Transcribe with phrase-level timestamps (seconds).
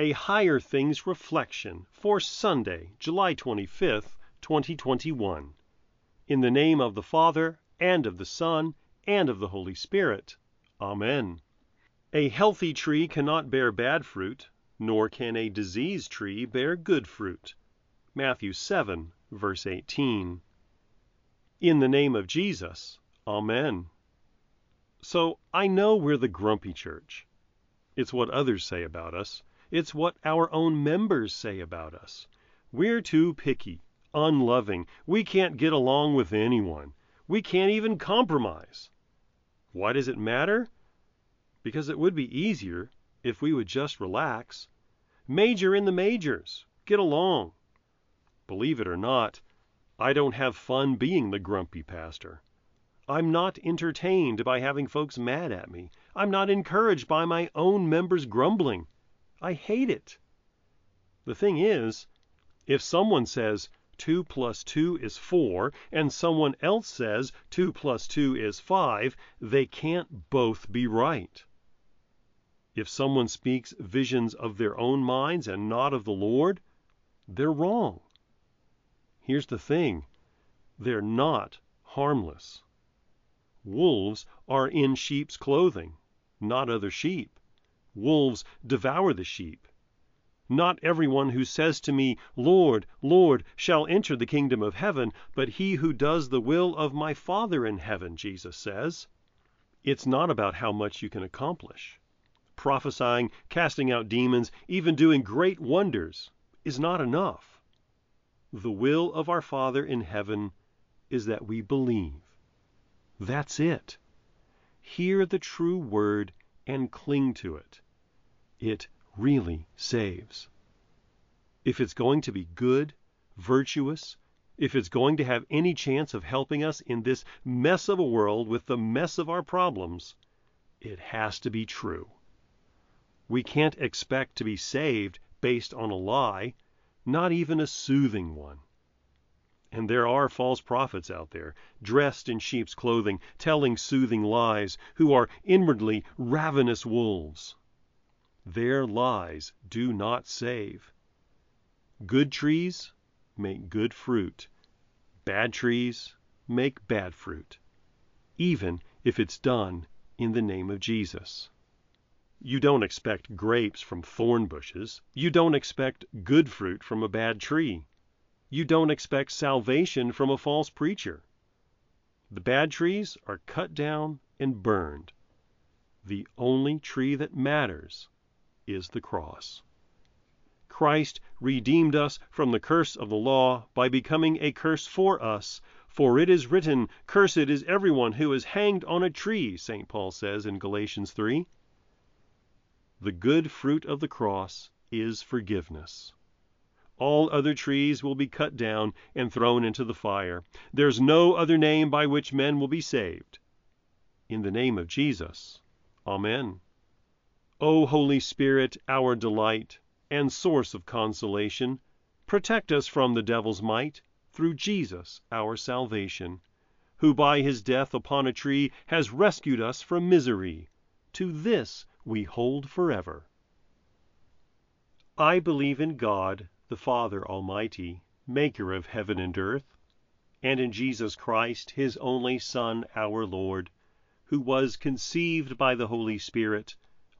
[0.00, 5.54] a Higher Things Reflection for Sunday, July 25th, 2021.
[6.28, 8.76] In the name of the Father, and of the Son,
[9.08, 10.36] and of the Holy Spirit.
[10.80, 11.40] Amen.
[12.12, 14.48] A healthy tree cannot bear bad fruit,
[14.78, 17.56] nor can a diseased tree bear good fruit.
[18.14, 20.40] Matthew 7, verse 18.
[21.60, 23.00] In the name of Jesus.
[23.26, 23.86] Amen.
[25.02, 27.26] So I know we're the grumpy church.
[27.96, 29.42] It's what others say about us.
[29.70, 32.26] It's what our own members say about us.
[32.72, 33.82] We're too picky,
[34.14, 34.86] unloving.
[35.06, 36.94] We can't get along with anyone.
[37.26, 38.88] We can't even compromise.
[39.72, 40.70] Why does it matter?
[41.62, 42.90] Because it would be easier
[43.22, 44.68] if we would just relax.
[45.26, 46.64] Major in the majors.
[46.86, 47.52] Get along.
[48.46, 49.42] Believe it or not,
[49.98, 52.40] I don't have fun being the grumpy pastor.
[53.06, 55.90] I'm not entertained by having folks mad at me.
[56.16, 58.86] I'm not encouraged by my own members grumbling.
[59.40, 60.18] I hate it.
[61.24, 62.08] The thing is,
[62.66, 68.34] if someone says 2 plus 2 is 4 and someone else says 2 plus 2
[68.34, 71.44] is 5, they can't both be right.
[72.74, 76.60] If someone speaks visions of their own minds and not of the Lord,
[77.28, 78.00] they're wrong.
[79.20, 80.06] Here's the thing
[80.78, 82.62] they're not harmless.
[83.64, 85.96] Wolves are in sheep's clothing,
[86.40, 87.37] not other sheep.
[87.98, 89.66] Wolves devour the sheep.
[90.50, 95.50] Not everyone who says to me, Lord, Lord, shall enter the kingdom of heaven, but
[95.50, 99.08] he who does the will of my Father in heaven, Jesus says.
[99.84, 102.00] It's not about how much you can accomplish.
[102.56, 106.30] Prophesying, casting out demons, even doing great wonders
[106.64, 107.60] is not enough.
[108.50, 110.52] The will of our Father in heaven
[111.10, 112.22] is that we believe.
[113.20, 113.98] That's it.
[114.80, 116.32] Hear the true word
[116.66, 117.82] and cling to it
[118.60, 120.48] it really saves.
[121.64, 122.94] If it's going to be good,
[123.36, 124.16] virtuous,
[124.56, 128.04] if it's going to have any chance of helping us in this mess of a
[128.04, 130.16] world with the mess of our problems,
[130.80, 132.10] it has to be true.
[133.28, 136.54] We can't expect to be saved based on a lie,
[137.06, 138.58] not even a soothing one.
[139.70, 145.12] And there are false prophets out there, dressed in sheep's clothing, telling soothing lies, who
[145.12, 147.54] are inwardly ravenous wolves.
[148.54, 150.90] Their lies do not save.
[152.06, 152.94] Good trees
[153.36, 154.48] make good fruit.
[155.26, 156.16] Bad trees
[156.48, 157.58] make bad fruit,
[158.38, 161.50] even if it's done in the name of Jesus.
[162.40, 165.02] You don't expect grapes from thorn bushes.
[165.12, 167.84] You don't expect good fruit from a bad tree.
[168.48, 171.22] You don't expect salvation from a false preacher.
[172.30, 175.12] The bad trees are cut down and burned.
[176.02, 178.08] The only tree that matters
[178.68, 179.62] is the cross.
[180.68, 185.60] Christ redeemed us from the curse of the law by becoming a curse for us.
[185.88, 189.88] For it is written, Cursed is everyone who is hanged on a tree, St.
[189.88, 191.46] Paul says in Galatians 3.
[193.00, 196.12] The good fruit of the cross is forgiveness.
[196.98, 200.44] All other trees will be cut down and thrown into the fire.
[200.72, 203.38] There's no other name by which men will be saved.
[204.28, 205.60] In the name of Jesus.
[206.06, 206.60] Amen.
[207.60, 209.80] O Holy Spirit, our delight
[210.12, 211.80] and source of consolation,
[212.24, 216.40] protect us from the devil's might through Jesus our salvation,
[216.98, 220.68] who by his death upon a tree has rescued us from misery.
[221.14, 223.28] To this we hold forever.
[225.16, 229.76] I believe in God, the Father Almighty, maker of heaven and earth,
[230.44, 233.70] and in Jesus Christ, his only Son, our Lord,
[234.26, 236.76] who was conceived by the Holy Spirit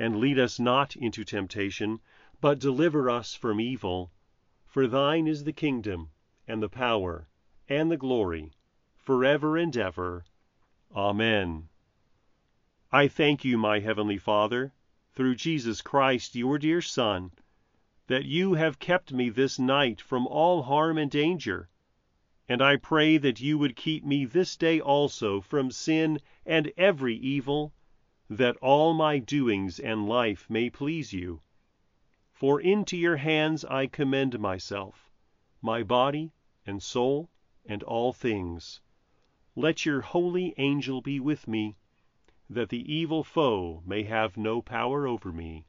[0.00, 2.00] and lead us not into temptation,
[2.40, 4.10] but deliver us from evil.
[4.64, 6.08] For thine is the kingdom,
[6.48, 7.28] and the power,
[7.68, 8.50] and the glory,
[8.96, 10.24] forever and ever.
[10.96, 11.68] Amen.
[12.90, 14.72] I thank you, my heavenly Father,
[15.12, 17.32] through Jesus Christ, your dear Son,
[18.06, 21.68] that you have kept me this night from all harm and danger,
[22.48, 27.16] and I pray that you would keep me this day also from sin and every
[27.16, 27.74] evil
[28.32, 31.40] that all my doings and life may please you.
[32.32, 35.10] For into your hands I commend myself,
[35.60, 36.30] my body
[36.64, 37.28] and soul
[37.66, 38.80] and all things.
[39.56, 41.74] Let your holy angel be with me,
[42.48, 45.66] that the evil foe may have no power over me.